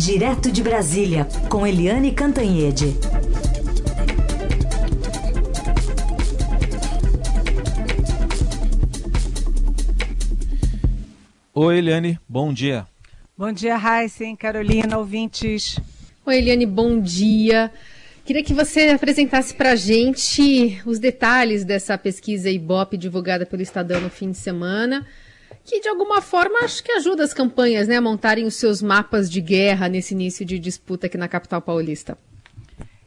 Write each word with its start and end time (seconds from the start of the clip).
Direto 0.00 0.50
de 0.50 0.62
Brasília, 0.62 1.28
com 1.50 1.66
Eliane 1.66 2.10
Cantanhede. 2.12 2.96
Oi, 11.52 11.76
Eliane, 11.76 12.18
bom 12.26 12.50
dia. 12.50 12.86
Bom 13.36 13.52
dia, 13.52 13.76
Heisen, 13.76 14.34
Carolina, 14.36 14.96
ouvintes. 14.96 15.78
Oi, 16.24 16.38
Eliane, 16.38 16.64
bom 16.64 16.98
dia. 16.98 17.70
Queria 18.24 18.42
que 18.42 18.54
você 18.54 18.88
apresentasse 18.88 19.52
para 19.52 19.72
a 19.72 19.76
gente 19.76 20.80
os 20.86 20.98
detalhes 20.98 21.62
dessa 21.62 21.98
pesquisa 21.98 22.48
Ibope 22.48 22.96
divulgada 22.96 23.44
pelo 23.44 23.60
Estadão 23.60 24.00
no 24.00 24.08
fim 24.08 24.30
de 24.30 24.38
semana, 24.38 25.06
que 25.70 25.78
de 25.78 25.88
alguma 25.88 26.20
forma 26.20 26.64
acho 26.64 26.82
que 26.82 26.90
ajuda 26.90 27.22
as 27.22 27.32
campanhas 27.32 27.86
né, 27.86 27.96
a 27.96 28.00
montarem 28.00 28.44
os 28.44 28.56
seus 28.56 28.82
mapas 28.82 29.30
de 29.30 29.40
guerra 29.40 29.88
nesse 29.88 30.14
início 30.14 30.44
de 30.44 30.58
disputa 30.58 31.06
aqui 31.06 31.16
na 31.16 31.28
capital 31.28 31.62
paulista. 31.62 32.18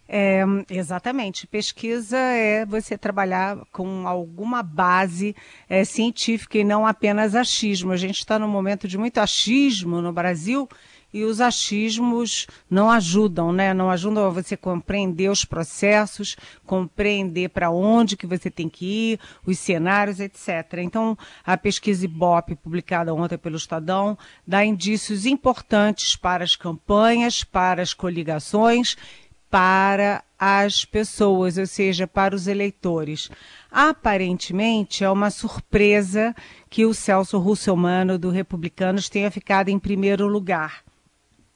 É, 0.08 0.44
exatamente. 0.70 1.46
Pesquisa 1.46 2.18
é 2.18 2.66
você 2.66 2.98
trabalhar 2.98 3.58
com 3.70 4.08
alguma 4.08 4.64
base 4.64 5.36
é, 5.68 5.84
científica 5.84 6.58
e 6.58 6.64
não 6.64 6.88
apenas 6.88 7.36
achismo. 7.36 7.92
A 7.92 7.98
gente 7.98 8.20
está 8.20 8.40
num 8.40 8.48
momento 8.48 8.88
de 8.88 8.98
muito 8.98 9.18
achismo 9.18 10.02
no 10.02 10.14
Brasil 10.14 10.70
e 11.14 11.24
os 11.24 11.40
achismos 11.40 12.48
não 12.70 12.90
ajudam, 12.90 13.52
né? 13.54 13.74
Não 13.74 13.90
ajudam 13.92 14.26
a 14.26 14.30
você 14.30 14.58
compreender 14.58 15.30
os 15.30 15.46
processos, 15.46 16.36
compreender 16.66 17.50
para 17.50 17.70
onde 17.70 18.18
que 18.18 18.26
você 18.26 18.50
tem 18.50 18.68
que 18.68 19.14
ir, 19.14 19.20
os 19.46 19.60
cenários, 19.60 20.20
etc. 20.20 20.80
Então, 20.80 21.18
a 21.46 21.56
pesquisa 21.56 22.06
Ibope, 22.06 22.56
publicada 22.56 23.14
ontem 23.14 23.38
pelo 23.38 23.58
Estadão, 23.58 24.18
dá 24.46 24.66
indícios 24.66 25.26
importantes 25.26 26.16
para 26.16 26.44
as 26.44 26.56
campanhas, 26.56 27.44
para 27.44 27.82
as 27.82 27.94
coligações, 27.94 28.98
para 29.54 30.24
as 30.40 30.84
pessoas, 30.84 31.60
ou 31.60 31.68
seja, 31.68 32.08
para 32.08 32.36
os 32.36 32.48
eleitores. 32.48 33.30
Aparentemente, 33.72 35.04
é 35.04 35.10
uma 35.12 35.30
surpresa 35.30 36.36
que 36.72 36.88
o 36.88 36.94
Celso 36.94 37.38
Russellmano, 37.38 38.18
do 38.18 38.32
Republicanos, 38.32 39.10
tenha 39.10 39.30
ficado 39.30 39.70
em 39.70 39.78
primeiro 39.78 40.26
lugar. 40.26 40.84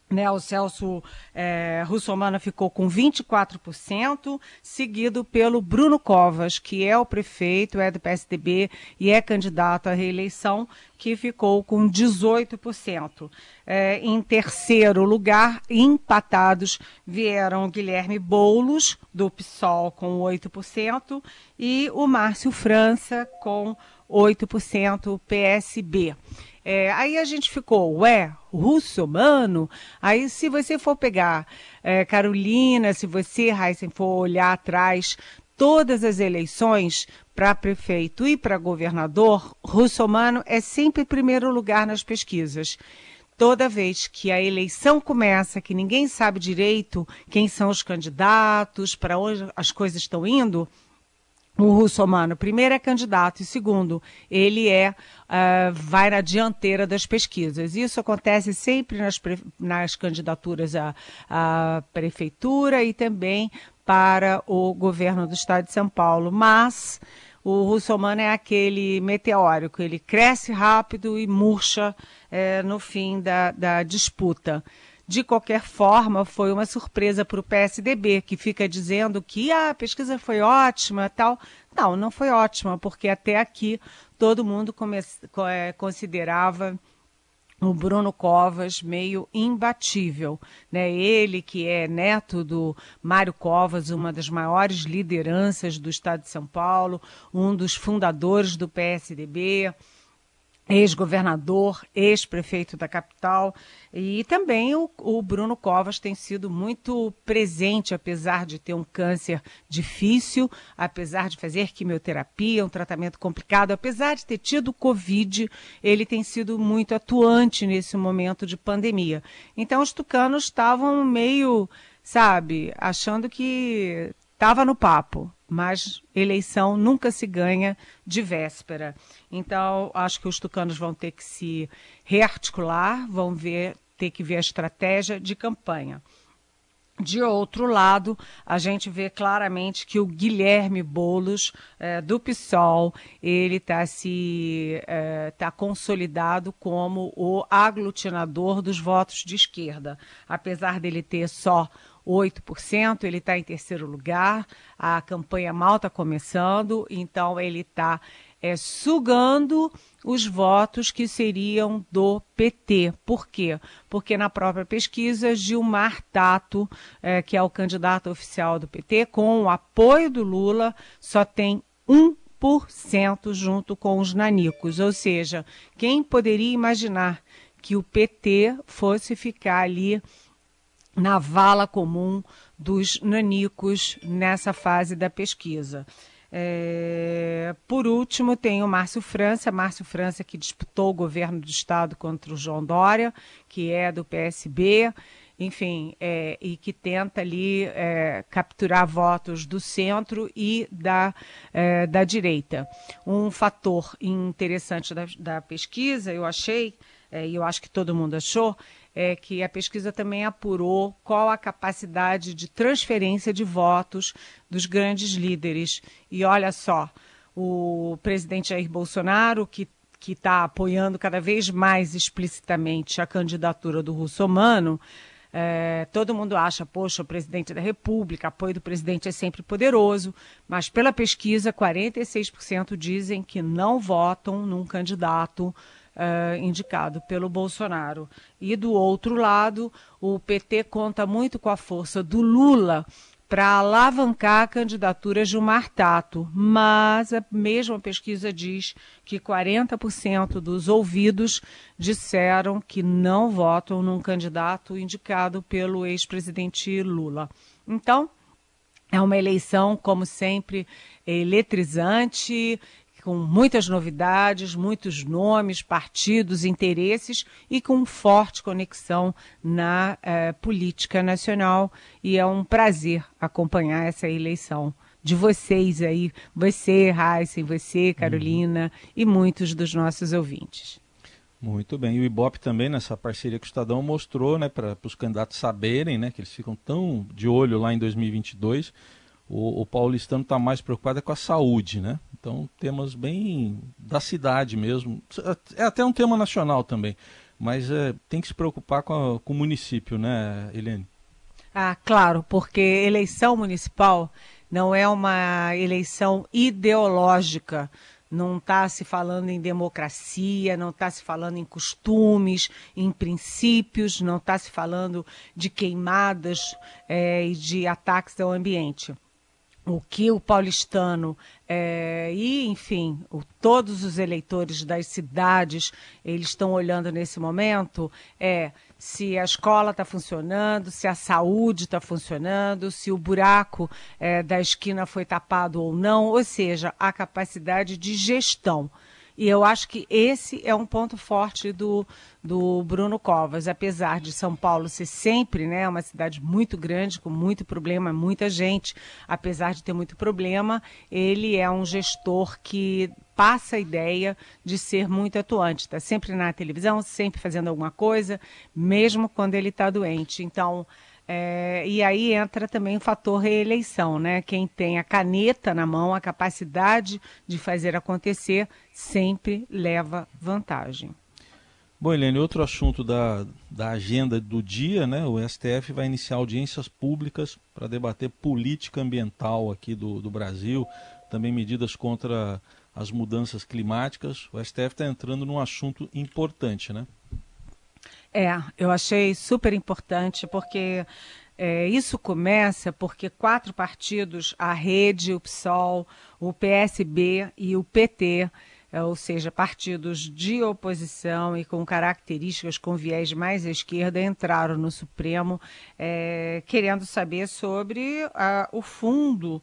Né, 0.09 0.31
o 0.31 0.39
Celso 0.39 1.03
é, 1.36 1.83
Russomana 1.86 2.39
ficou 2.39 2.69
com 2.69 2.88
24%, 2.88 4.39
seguido 4.63 5.22
pelo 5.22 5.61
Bruno 5.61 6.00
Covas, 6.00 6.59
que 6.59 6.86
é 6.86 6.97
o 6.97 7.05
prefeito, 7.05 7.77
é 7.77 7.91
do 7.91 8.00
PSDB 8.00 8.69
e 8.97 9.09
é 9.09 9.22
candidato 9.22 9.88
à 9.88 9.94
reeleição, 9.94 10.66
que 10.97 11.17
ficou 11.17 11.61
com 11.61 11.89
18%. 11.89 13.30
É, 13.66 14.00
em 14.00 14.22
terceiro 14.22 15.03
lugar, 15.03 15.61
empatados, 15.69 16.80
vieram 17.05 17.69
Guilherme 17.69 18.17
Boulos, 18.17 18.97
do 19.13 19.30
PSOL, 19.30 19.91
com 19.91 20.19
8%, 20.19 21.22
e 21.59 21.91
o 21.94 22.08
Márcio 22.08 22.50
França, 22.50 23.28
com 23.41 23.75
8%, 24.09 25.19
PSB. 25.28 26.16
É, 26.69 26.91
aí 26.91 27.17
a 27.17 27.23
gente 27.23 27.49
ficou, 27.49 27.99
ué, 27.99 28.35
russo, 28.51 29.07
mano? 29.07 29.69
Aí 30.01 30.29
se 30.29 30.49
você 30.49 30.77
for 30.77 30.97
pegar 30.97 31.47
é, 31.81 32.03
Carolina, 32.03 32.93
se 32.93 33.07
você, 33.07 33.53
Heisen, 33.53 33.89
for 33.89 34.19
olhar 34.19 34.51
atrás, 34.51 35.17
todas 35.55 36.03
as 36.03 36.19
eleições 36.19 37.07
para 37.33 37.55
prefeito 37.55 38.27
e 38.27 38.35
para 38.35 38.57
governador, 38.57 39.55
russomano 39.63 40.43
é 40.45 40.59
sempre 40.59 41.05
primeiro 41.05 41.49
lugar 41.49 41.88
nas 41.88 42.03
pesquisas. 42.03 42.77
Toda 43.38 43.69
vez 43.69 44.05
que 44.05 44.29
a 44.29 44.41
eleição 44.41 44.99
começa, 44.99 45.61
que 45.61 45.73
ninguém 45.73 46.05
sabe 46.09 46.38
direito 46.38 47.07
quem 47.29 47.47
são 47.47 47.69
os 47.69 47.81
candidatos, 47.81 48.93
para 48.93 49.17
onde 49.17 49.47
as 49.55 49.71
coisas 49.71 50.01
estão 50.01 50.27
indo, 50.27 50.67
o 51.57 51.72
russomano, 51.73 52.35
primeiro 52.35 52.75
é 52.75 52.79
candidato 52.79 53.41
e 53.41 53.45
segundo, 53.45 54.01
ele 54.29 54.69
é 54.69 54.91
uh, 54.91 55.73
vai 55.73 56.09
na 56.09 56.22
dianteira 56.22 56.85
das 56.85 57.06
pesquisas. 57.06 57.75
Isso 57.75 58.00
acontece 58.00 58.53
sempre 58.53 58.97
nas, 58.97 59.19
nas 59.59 59.95
candidaturas 59.95 60.75
à, 60.75 60.94
à 61.29 61.84
prefeitura 61.94 62.84
e 62.84 62.94
também 62.94 63.51
para 63.85 64.44
o 64.45 64.73
governo 64.73 65.25
do 65.25 65.34
estado 65.34 65.66
de 65.66 65.72
São 65.72 65.88
Paulo. 65.90 66.31
Mas 66.31 67.00
o 67.44 67.63
russomano 67.63 68.19
é 68.19 68.31
aquele 68.31 69.00
meteórico, 69.00 69.81
ele 69.81 70.00
cresce 70.00 70.51
rápido 70.51 71.18
e 71.18 71.25
murcha 71.25 71.95
é, 72.29 72.62
no 72.62 72.78
fim 72.78 73.22
da, 73.22 73.51
da 73.51 73.84
disputa. 73.84 74.62
De 75.07 75.23
qualquer 75.23 75.62
forma, 75.62 76.25
foi 76.25 76.51
uma 76.51 76.66
surpresa 76.66 77.23
para 77.23 77.40
o 77.40 77.44
PSDB, 77.44 78.22
que 78.22 78.35
fica 78.35 78.68
dizendo 78.68 79.22
que 79.22 79.50
ah, 79.53 79.69
a 79.69 79.73
pesquisa 79.73 80.19
foi 80.19 80.41
ótima 80.41 81.09
tal. 81.09 81.40
Não, 81.73 81.95
não 81.95 82.12
foi 82.12 82.29
ótima, 82.29 82.78
porque 82.78 83.07
até 83.07 83.38
aqui 83.40 83.79
todo 84.18 84.44
mundo 84.44 84.75
é, 85.50 85.72
considerava 85.72 86.78
o 87.62 87.73
Bruno 87.73 88.12
Covas 88.12 88.84
meio 88.84 89.29
imbatível, 89.34 90.40
né? 90.69 90.91
Ele 90.91 91.41
que 91.41 91.66
é 91.66 91.88
neto 91.88 92.44
do 92.44 92.75
Mário 93.01 93.34
Covas, 93.34 93.89
uma 93.89 94.12
das 94.12 94.29
maiores 94.29 94.79
lideranças 94.79 95.79
do 95.79 95.89
Estado 95.89 96.22
de 96.22 96.29
São 96.29 96.45
Paulo, 96.45 97.01
um 97.34 97.56
dos 97.56 97.74
fundadores 97.74 98.57
do 98.57 98.68
PSDB, 98.68 99.74
ex-governador, 100.69 101.85
ex-prefeito 101.95 102.75
da 102.75 102.88
capital, 102.88 103.55
e 103.94 104.23
também 104.25 104.75
o, 104.75 104.89
o, 104.97 105.22
Bruno 105.22 105.55
Covas 105.55 106.00
tem 106.00 106.13
sido 106.13 106.50
muito 106.50 107.13
presente, 107.25 107.94
apesar 107.94 108.45
de 108.45 108.59
ter 108.59 108.73
um 108.73 108.83
câncer 108.83 109.41
difícil, 109.69 110.50
apesar 110.77 111.29
de 111.29 111.38
fazer 111.38 111.72
quimioterapia, 111.72 112.66
um 112.66 112.69
tratamento 112.69 113.17
complicado, 113.17 113.72
apesar 113.72 114.16
de 114.16 114.25
ter 114.25 114.38
tido 114.38 114.73
Covid, 114.73 115.50
ele 115.81 116.06
tem 116.06 116.23
sido 116.23 116.59
muito 116.59 116.94
atuante 116.94 117.66
nesse 117.66 117.95
momento 117.95 118.45
de 118.45 118.57
pandemia. 118.57 119.23
Então 119.56 119.81
os 119.81 119.94
tucanos 119.94 120.45
estavam 120.45 121.03
meio, 121.06 121.69
sabe, 122.03 122.73
achando 122.77 123.29
que 123.29 124.13
estava 124.33 124.66
no 124.66 124.75
papo, 124.75 125.31
mas 125.50 126.02
eleição 126.13 126.75
nunca 126.75 127.12
se 127.12 127.25
ganha 127.25 127.78
de 128.06 128.22
véspera. 128.22 128.96
Então, 129.31 129.91
acho 129.94 130.19
que 130.19 130.28
os 130.28 130.40
tucanos 130.40 130.78
vão 130.78 130.94
ter 130.94 131.12
que 131.12 131.24
se 131.24 131.69
rearticular, 132.03 133.08
vão 133.09 133.34
ver, 133.34 133.75
ter 133.97 134.12
que 134.12 134.24
ver 134.24 134.38
a 134.38 134.41
estratégia 134.41 135.19
de 135.19 135.36
campanha. 135.36 136.02
De 137.00 137.22
outro 137.22 137.68
lado, 137.68 138.18
a 138.44 138.57
gente 138.57 138.90
vê 138.90 139.07
claramente 139.07 139.86
que 139.86 140.00
o 140.00 140.06
Guilherme 140.06 140.81
Bolos, 140.81 141.53
é, 141.80 142.02
do 142.02 142.19
PSOL, 142.19 142.91
ele 143.22 143.57
está 143.57 143.86
se 143.86 144.81
é, 144.88 145.30
tá 145.30 145.52
consolidado 145.52 146.52
como 146.53 147.13
o 147.16 147.46
aglutinador 147.52 148.63
dos 148.63 148.80
votos 148.80 149.24
de 149.24 149.36
esquerda. 149.36 149.96
Apesar 150.28 150.80
dele 150.80 151.03
ter 151.03 151.30
só 151.30 151.69
8%, 152.07 153.03
ele 153.03 153.18
está 153.18 153.38
em 153.38 153.44
terceiro 153.44 153.85
lugar, 153.85 154.47
a 154.79 155.01
campanha 155.01 155.51
mal 155.51 155.75
está 155.75 155.90
começando, 155.90 156.88
então 156.90 157.40
ele 157.40 157.59
está 157.59 158.00
é, 158.41 158.56
sugando 158.56 159.72
os 160.06 160.25
votos 160.25 160.90
que 160.90 161.07
seriam 161.07 161.85
do 161.91 162.22
PT. 162.35 162.94
Por 163.06 163.28
quê? 163.28 163.59
Porque 163.90 164.18
na 164.18 164.29
própria 164.29 164.66
pesquisa, 164.66 165.35
Gilmar 165.35 166.01
Tato, 166.12 166.69
é, 167.01 167.22
que 167.22 167.35
é 167.35 167.41
o 167.41 167.50
candidato 167.50 168.09
oficial 168.09 168.57
do 168.57 168.68
PT, 168.68 169.07
com 169.07 169.44
o 169.44 169.50
apoio 169.50 170.09
do 170.09 170.24
Lula, 170.24 170.74
só 171.00 171.25
tem 171.25 171.62
1% 171.89 173.34
junto 173.34 173.75
com 173.75 174.00
os 174.00 174.13
nanicos. 174.13 174.79
Ou 174.79 174.94
seja, 174.94 175.45
quem 175.78 176.01
poderia 176.01 176.53
imaginar 176.53 177.22
que 177.62 177.75
o 177.75 177.84
PT 177.84 178.57
fosse 178.66 179.16
ficar 179.16 179.63
ali 179.63 180.01
na 180.97 181.19
vala 181.19 181.67
comum 181.67 182.23
dos 182.57 182.99
nanicos 183.01 183.97
nessa 184.03 184.51
fase 184.51 184.95
da 184.95 185.09
pesquisa. 185.09 185.85
É, 186.29 187.55
por 187.67 187.88
último, 187.88 188.35
tem 188.35 188.61
o 188.61 188.67
Márcio 188.67 189.01
França, 189.01 189.51
Márcio 189.51 189.85
França 189.85 190.23
que 190.23 190.38
disputou 190.38 190.89
o 190.89 190.94
governo 190.94 191.39
do 191.39 191.47
estado 191.47 191.95
contra 191.95 192.33
o 192.33 192.38
João 192.38 192.65
Dória, 192.65 193.13
que 193.47 193.71
é 193.71 193.91
do 193.91 194.03
PSB, 194.03 194.91
enfim, 195.39 195.95
é, 195.99 196.38
e 196.41 196.57
que 196.57 196.73
tenta 196.73 197.21
ali 197.21 197.63
é, 197.65 198.25
capturar 198.29 198.85
votos 198.88 199.45
do 199.45 199.59
centro 199.59 200.29
e 200.35 200.67
da, 200.71 201.13
é, 201.53 201.85
da 201.88 202.03
direita. 202.03 202.67
Um 203.05 203.29
fator 203.29 203.95
interessante 204.01 204.94
da, 204.94 205.05
da 205.17 205.41
pesquisa, 205.41 206.11
eu 206.11 206.25
achei, 206.25 206.77
é, 207.11 207.25
e 207.25 207.35
eu 207.35 207.44
acho 207.44 207.61
que 207.61 207.69
todo 207.69 207.95
mundo 207.95 208.15
achou, 208.15 208.57
é 208.99 209.15
que 209.15 209.44
a 209.44 209.49
pesquisa 209.49 209.91
também 209.91 210.25
apurou 210.25 210.91
qual 211.03 211.29
a 211.29 211.38
capacidade 211.38 212.33
de 212.33 212.49
transferência 212.49 213.31
de 213.31 213.44
votos 213.44 214.11
dos 214.49 214.65
grandes 214.65 215.11
líderes. 215.11 215.83
E 216.09 216.25
olha 216.25 216.51
só, 216.51 216.89
o 217.35 217.95
presidente 218.01 218.49
Jair 218.49 218.67
Bolsonaro, 218.67 219.45
que 219.45 219.67
que 219.99 220.11
está 220.11 220.44
apoiando 220.44 220.99
cada 220.99 221.19
vez 221.19 221.49
mais 221.49 221.95
explicitamente 221.95 223.01
a 223.01 223.07
candidatura 223.07 223.81
do 223.81 223.94
russomano, 223.94 224.79
É, 225.33 225.85
todo 225.91 226.15
mundo 226.15 226.35
acha, 226.38 226.65
poxa, 226.65 227.01
o 227.01 227.05
presidente 227.05 227.53
da 227.53 227.61
República, 227.61 228.29
apoio 228.29 228.53
do 228.53 228.61
presidente 228.61 229.09
é 229.09 229.11
sempre 229.11 229.44
poderoso, 229.44 230.15
mas 230.47 230.69
pela 230.69 230.94
pesquisa, 230.94 231.51
46% 231.51 232.77
dizem 232.77 233.21
que 233.21 233.41
não 233.41 233.77
votam 233.77 234.45
num 234.45 234.65
candidato 234.65 235.53
Uh, 235.97 236.38
indicado 236.38 237.01
pelo 237.07 237.27
Bolsonaro. 237.27 238.07
E 238.39 238.55
do 238.55 238.71
outro 238.71 239.15
lado, 239.15 239.73
o 239.99 240.19
PT 240.19 240.65
conta 240.65 241.07
muito 241.07 241.39
com 241.39 241.49
a 241.49 241.57
força 241.57 242.03
do 242.03 242.21
Lula 242.21 242.85
para 243.27 243.45
alavancar 243.45 244.44
a 244.44 244.47
candidatura 244.47 245.25
Gilmar 245.25 245.69
Tato, 245.69 246.29
mas 246.33 247.11
a 247.11 247.23
mesma 247.29 247.79
pesquisa 247.79 248.31
diz 248.31 248.73
que 249.03 249.19
40% 249.19 250.39
dos 250.39 250.69
ouvidos 250.69 251.41
disseram 251.77 252.61
que 252.61 252.81
não 252.81 253.29
votam 253.29 253.81
num 253.81 253.99
candidato 253.99 254.77
indicado 254.77 255.41
pelo 255.41 255.85
ex-presidente 255.85 256.81
Lula. 256.81 257.29
Então, 257.67 258.09
é 258.89 259.01
uma 259.01 259.17
eleição, 259.17 259.75
como 259.75 260.05
sempre, 260.05 260.65
eletrizante, 261.05 262.57
com 263.07 263.15
muitas 263.15 263.69
novidades, 263.69 264.54
muitos 264.54 265.06
nomes, 265.06 265.62
partidos, 265.62 266.44
interesses 266.44 267.24
e 267.50 267.62
com 267.62 267.86
forte 267.86 268.44
conexão 268.44 269.15
na 269.42 269.98
eh, 270.04 270.33
política 270.33 271.01
nacional. 271.01 271.71
E 272.04 272.18
é 272.18 272.25
um 272.25 272.44
prazer 272.44 273.06
acompanhar 273.18 273.86
essa 273.86 274.09
eleição 274.09 274.74
de 275.01 275.15
vocês 275.15 275.81
aí, 275.81 276.12
você, 276.36 276.92
Heisen, 276.92 277.45
você, 277.45 277.94
Carolina 277.94 278.63
uhum. 278.74 278.92
e 278.94 279.06
muitos 279.06 279.56
dos 279.56 279.74
nossos 279.74 280.12
ouvintes. 280.12 280.77
Muito 281.42 281.77
bem. 281.77 281.95
E 281.95 282.01
o 282.01 282.04
Ibope 282.04 282.42
também, 282.42 282.68
nessa 282.68 282.98
parceria 282.98 283.39
com 283.39 283.45
o 283.45 283.48
Estadão, 283.48 283.81
mostrou 283.81 284.38
né, 284.38 284.50
para 284.50 284.77
os 284.83 284.95
candidatos 284.95 285.38
saberem 285.38 285.98
né, 285.98 286.12
que 286.12 286.19
eles 286.19 286.33
ficam 286.33 286.57
tão 286.57 287.07
de 287.13 287.30
olho 287.30 287.57
lá 287.57 287.74
em 287.74 287.77
2022 287.77 288.74
o, 289.29 289.62
o 289.62 289.65
paulistano 289.65 290.21
está 290.21 290.39
mais 290.39 290.62
preocupado 290.62 291.00
é 291.00 291.01
com 291.01 291.12
a 291.12 291.15
saúde, 291.15 291.81
né? 291.81 292.00
Então, 292.19 292.50
temas 292.59 292.95
bem 292.95 293.62
da 293.77 294.00
cidade 294.00 294.56
mesmo. 294.57 295.01
É 295.56 295.63
até 295.63 295.83
um 295.83 295.94
tema 295.94 296.18
nacional 296.18 296.63
também, 296.63 296.95
mas 297.38 297.69
é, 297.69 297.94
tem 298.09 298.21
que 298.21 298.27
se 298.27 298.33
preocupar 298.33 298.83
com, 298.83 299.15
a, 299.15 299.19
com 299.19 299.33
o 299.33 299.35
município, 299.35 299.97
né, 299.97 300.50
Helene? 300.53 300.88
Ah, 301.53 301.75
claro, 301.75 302.24
porque 302.27 302.62
eleição 302.62 303.35
municipal 303.35 304.12
não 304.50 304.74
é 304.74 304.88
uma 304.88 305.56
eleição 305.56 306.25
ideológica. 306.31 307.69
Não 308.09 308.38
está 308.38 308.69
se 308.69 308.85
falando 308.85 309.30
em 309.30 309.41
democracia, 309.41 310.56
não 310.56 310.69
está 310.69 310.89
se 310.89 311.03
falando 311.03 311.38
em 311.38 311.44
costumes, 311.44 312.50
em 312.75 312.89
princípios, 312.89 314.00
não 314.00 314.15
está 314.15 314.38
se 314.38 314.50
falando 314.50 315.06
de 315.35 315.50
queimadas 315.50 316.56
é, 316.88 317.27
e 317.27 317.35
de 317.35 317.68
ataques 317.68 318.18
ao 318.21 318.31
ambiente 318.31 318.95
o 319.68 319.81
que 319.81 320.10
o 320.10 320.19
paulistano 320.19 321.18
é, 321.48 322.12
e, 322.14 322.48
enfim, 322.48 323.00
o, 323.12 323.22
todos 323.42 323.84
os 323.84 324.00
eleitores 324.00 324.64
das 324.64 324.88
cidades 324.88 325.72
eles 326.04 326.30
estão 326.30 326.52
olhando 326.52 326.92
nesse 326.92 327.19
momento 327.19 327.92
é 328.19 328.52
se 328.80 329.18
a 329.18 329.24
escola 329.24 329.72
está 329.72 329.84
funcionando, 329.84 330.72
se 330.72 330.88
a 330.88 330.96
saúde 330.96 331.66
está 331.66 331.81
funcionando, 331.81 332.72
se 332.72 332.92
o 332.92 332.98
buraco 332.98 333.69
é, 334.00 334.24
da 334.24 334.40
esquina 334.40 334.86
foi 334.86 335.04
tapado 335.04 335.62
ou 335.62 335.75
não, 335.75 336.06
ou 336.06 336.24
seja, 336.24 336.74
a 336.80 336.94
capacidade 336.94 337.78
de 337.78 337.96
gestão. 337.96 338.69
E 339.18 339.28
eu 339.28 339.44
acho 339.44 339.68
que 339.68 339.88
esse 339.90 340.42
é 340.46 340.54
um 340.54 340.66
ponto 340.66 340.96
forte 340.96 341.52
do, 341.52 341.86
do 342.24 342.62
Bruno 342.64 343.00
Covas. 343.00 343.48
Apesar 343.48 344.00
de 344.00 344.12
São 344.12 344.36
Paulo 344.36 344.69
ser 344.69 344.86
sempre 344.86 345.48
né, 345.48 345.68
uma 345.68 345.81
cidade 345.81 346.22
muito 346.22 346.56
grande, 346.56 347.02
com 347.02 347.10
muito 347.10 347.44
problema, 347.44 347.92
muita 347.92 348.30
gente, 348.30 348.75
apesar 349.08 349.56
de 349.56 349.64
ter 349.64 349.74
muito 349.74 349.96
problema, 349.96 350.62
ele 350.92 351.36
é 351.36 351.50
um 351.50 351.66
gestor 351.66 352.38
que 352.44 352.92
passa 353.16 353.56
a 353.56 353.60
ideia 353.60 354.16
de 354.46 354.60
ser 354.60 354.88
muito 354.88 355.18
atuante. 355.18 355.62
Está 355.62 355.80
sempre 355.80 356.14
na 356.14 356.31
televisão, 356.31 356.84
sempre 356.84 357.19
fazendo 357.19 357.48
alguma 357.48 357.72
coisa, 357.72 358.22
mesmo 358.56 359.10
quando 359.10 359.34
ele 359.34 359.50
está 359.50 359.72
doente. 359.72 360.24
Então, 360.24 360.68
é, 361.07 361.63
e 361.65 361.81
aí 361.81 362.13
entra 362.13 362.48
também 362.48 362.75
o 362.75 362.81
fator 362.81 363.21
reeleição, 363.21 363.98
né? 363.98 364.21
Quem 364.21 364.45
tem 364.45 364.77
a 364.77 364.83
caneta 364.83 365.54
na 365.54 365.65
mão, 365.65 365.95
a 365.95 366.01
capacidade 366.01 367.00
de 367.25 367.38
fazer 367.38 367.75
acontecer, 367.75 368.48
sempre 368.74 369.48
leva 369.50 370.07
vantagem. 370.19 370.94
Bom, 371.80 371.94
Helene, 371.94 372.18
outro 372.18 372.42
assunto 372.44 372.83
da, 372.83 373.25
da 373.50 373.69
agenda 373.69 374.19
do 374.19 374.42
dia, 374.42 374.86
né? 374.86 375.06
O 375.06 375.18
STF 375.30 375.71
vai 375.71 375.86
iniciar 375.86 376.18
audiências 376.18 376.68
públicas 376.68 377.38
para 377.54 377.68
debater 377.68 378.09
política 378.09 378.81
ambiental 378.81 379.51
aqui 379.51 379.75
do, 379.75 380.01
do 380.01 380.09
Brasil, 380.09 380.65
também 381.09 381.31
medidas 381.31 381.75
contra 381.75 382.42
as 382.75 382.92
mudanças 382.92 383.45
climáticas. 383.45 384.27
O 384.33 384.44
STF 384.44 384.68
está 384.74 384.88
entrando 384.88 385.25
num 385.25 385.39
assunto 385.39 385.88
importante, 385.94 386.74
né? 386.74 386.86
É, 388.13 388.42
eu 388.57 388.71
achei 388.71 389.13
super 389.13 389.54
importante 389.54 390.25
porque 390.25 390.86
é, 391.38 391.68
isso 391.68 392.00
começa 392.00 392.74
porque 392.74 393.09
quatro 393.09 393.54
partidos, 393.54 394.33
a 394.39 394.54
Rede, 394.54 395.13
o 395.13 395.19
PSOL, 395.19 395.88
o 396.19 396.33
PSB 396.33 397.31
e 397.38 397.56
o 397.56 397.63
PT, 397.63 398.30
é, 398.71 398.81
ou 398.81 398.95
seja, 398.95 399.31
partidos 399.31 400.00
de 400.00 400.42
oposição 400.42 401.38
e 401.38 401.45
com 401.45 401.63
características 401.63 402.57
com 402.57 402.75
viés 402.75 403.13
mais 403.13 403.45
à 403.45 403.51
esquerda, 403.51 404.01
entraram 404.01 404.57
no 404.57 404.71
Supremo 404.71 405.39
é, 405.77 406.42
querendo 406.48 406.86
saber 406.86 407.27
sobre 407.27 408.09
a, 408.15 408.50
o 408.51 408.62
fundo 408.62 409.42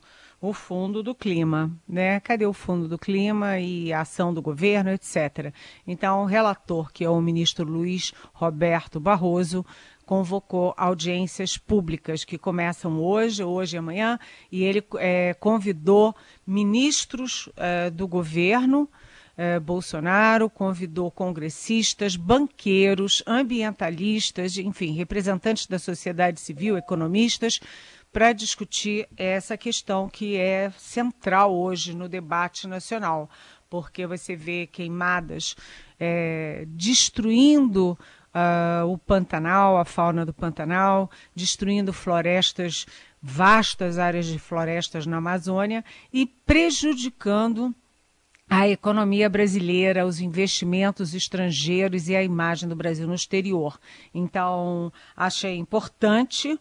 o 0.48 0.52
fundo 0.52 1.02
do 1.02 1.14
clima, 1.14 1.70
né? 1.88 2.20
Cadê 2.20 2.44
o 2.44 2.52
fundo 2.52 2.86
do 2.86 2.98
clima 2.98 3.58
e 3.58 3.92
a 3.92 4.02
ação 4.02 4.32
do 4.32 4.42
governo, 4.42 4.90
etc. 4.90 5.52
Então, 5.86 6.22
o 6.22 6.26
relator, 6.26 6.92
que 6.92 7.04
é 7.04 7.08
o 7.08 7.20
ministro 7.20 7.64
Luiz 7.64 8.12
Roberto 8.32 9.00
Barroso, 9.00 9.64
convocou 10.04 10.74
audiências 10.76 11.56
públicas 11.56 12.24
que 12.24 12.36
começam 12.36 13.00
hoje, 13.00 13.42
hoje 13.42 13.76
e 13.76 13.78
amanhã, 13.78 14.18
e 14.52 14.62
ele 14.62 14.84
é, 14.98 15.34
convidou 15.34 16.14
ministros 16.46 17.48
é, 17.56 17.90
do 17.90 18.06
governo. 18.06 18.88
É, 19.36 19.58
Bolsonaro 19.58 20.48
convidou 20.48 21.10
congressistas, 21.10 22.14
banqueiros, 22.14 23.22
ambientalistas, 23.26 24.56
enfim, 24.58 24.92
representantes 24.92 25.66
da 25.66 25.78
sociedade 25.78 26.38
civil, 26.38 26.76
economistas, 26.76 27.58
para 28.14 28.32
discutir 28.32 29.08
essa 29.16 29.56
questão 29.56 30.08
que 30.08 30.36
é 30.36 30.70
central 30.78 31.52
hoje 31.52 31.96
no 31.96 32.08
debate 32.08 32.68
nacional, 32.68 33.28
porque 33.68 34.06
você 34.06 34.36
vê 34.36 34.68
queimadas 34.68 35.56
é, 35.98 36.64
destruindo 36.68 37.98
uh, 38.32 38.86
o 38.86 38.96
Pantanal, 38.96 39.76
a 39.76 39.84
fauna 39.84 40.24
do 40.24 40.32
Pantanal, 40.32 41.10
destruindo 41.34 41.92
florestas, 41.92 42.86
vastas 43.20 43.98
áreas 43.98 44.26
de 44.26 44.38
florestas 44.38 45.06
na 45.06 45.16
Amazônia 45.16 45.84
e 46.12 46.24
prejudicando 46.24 47.74
a 48.48 48.68
economia 48.68 49.28
brasileira, 49.28 50.06
os 50.06 50.20
investimentos 50.20 51.14
estrangeiros 51.14 52.08
e 52.08 52.14
a 52.14 52.22
imagem 52.22 52.68
do 52.68 52.76
Brasil 52.76 53.08
no 53.08 53.14
exterior. 53.14 53.76
Então, 54.14 54.92
achei 55.16 55.56
importante 55.56 56.56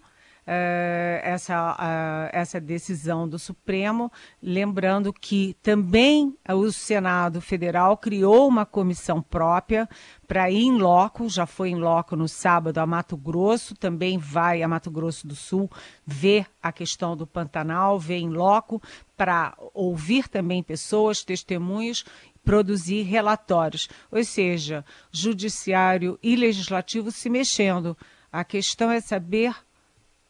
essa, 1.24 1.74
uh, 1.74 2.30
essa 2.34 2.60
decisão 2.60 3.28
do 3.28 3.40
Supremo, 3.40 4.12
lembrando 4.42 5.14
que 5.14 5.56
também 5.64 6.36
o 6.50 6.72
Senado 6.72 7.40
Federal 7.40 7.96
criou 7.96 8.48
uma 8.48 8.66
comissão 8.66 9.22
própria 9.22 9.88
para 10.28 10.52
ir 10.52 10.64
em 10.64 10.78
loco, 10.78 11.30
já 11.30 11.46
foi 11.46 11.70
em 11.70 11.76
loco 11.76 12.16
no 12.16 12.28
sábado 12.28 12.80
a 12.80 12.86
Mato 12.86 13.16
Grosso, 13.16 13.76
também 13.76 14.18
vai 14.18 14.62
a 14.62 14.68
Mato 14.68 14.92
Grosso 14.92 15.28
do 15.28 15.36
Sul 15.36 15.70
ver 16.06 16.48
a 16.62 16.72
questão 16.72 17.16
do 17.16 17.26
Pantanal, 17.26 18.00
ver 18.00 18.18
em 18.18 18.30
loco, 18.30 18.82
para 19.16 19.56
ouvir 19.74 20.28
também 20.28 20.62
pessoas, 20.62 21.24
testemunhos 21.24 22.04
produzir 22.44 23.04
relatórios, 23.04 23.88
ou 24.12 24.24
seja, 24.24 24.84
judiciário 25.12 26.20
e 26.22 26.36
legislativo 26.36 27.10
se 27.12 27.30
mexendo. 27.30 27.98
A 28.32 28.44
questão 28.44 28.92
é 28.92 29.00
saber 29.00 29.56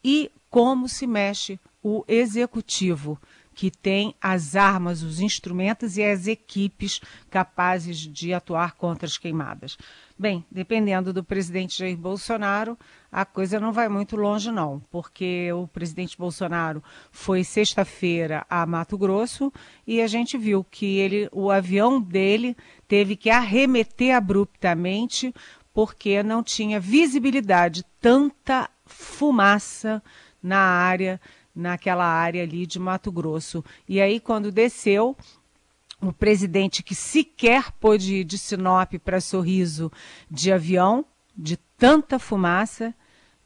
e 0.04 0.30
como 0.50 0.88
se 0.88 1.06
mexe 1.06 1.58
o 1.82 2.04
executivo, 2.06 3.18
que 3.54 3.70
tem 3.70 4.14
as 4.20 4.56
armas, 4.56 5.02
os 5.02 5.20
instrumentos 5.20 5.96
e 5.96 6.02
as 6.02 6.26
equipes 6.26 7.00
capazes 7.30 7.98
de 7.98 8.34
atuar 8.34 8.72
contra 8.72 9.06
as 9.06 9.16
queimadas. 9.16 9.78
Bem, 10.18 10.44
dependendo 10.50 11.12
do 11.12 11.24
presidente 11.24 11.78
Jair 11.78 11.96
Bolsonaro, 11.96 12.78
a 13.10 13.24
coisa 13.24 13.60
não 13.60 13.72
vai 13.72 13.88
muito 13.88 14.16
longe, 14.16 14.50
não, 14.50 14.80
porque 14.90 15.52
o 15.52 15.66
presidente 15.68 16.18
Bolsonaro 16.18 16.82
foi 17.10 17.44
sexta-feira 17.44 18.44
a 18.48 18.66
Mato 18.66 18.98
Grosso 18.98 19.52
e 19.86 20.00
a 20.00 20.06
gente 20.06 20.36
viu 20.36 20.64
que 20.64 20.98
ele, 20.98 21.28
o 21.32 21.50
avião 21.50 22.00
dele 22.00 22.56
teve 22.88 23.16
que 23.16 23.30
arremeter 23.30 24.16
abruptamente 24.16 25.34
porque 25.72 26.22
não 26.22 26.42
tinha 26.42 26.78
visibilidade, 26.78 27.84
tanta 28.00 28.70
fumaça 28.86 30.02
na 30.42 30.58
área, 30.58 31.20
naquela 31.54 32.06
área 32.06 32.42
ali 32.42 32.66
de 32.66 32.78
Mato 32.78 33.10
Grosso. 33.10 33.64
E 33.88 34.00
aí, 34.00 34.20
quando 34.20 34.52
desceu, 34.52 35.16
o 36.00 36.12
presidente 36.12 36.82
que 36.82 36.94
sequer 36.94 37.72
pôde 37.72 38.16
ir 38.16 38.24
de 38.24 38.36
Sinop 38.36 38.94
para 39.04 39.20
Sorriso 39.20 39.90
de 40.30 40.52
avião, 40.52 41.04
de 41.36 41.56
tanta 41.78 42.18
fumaça, 42.18 42.94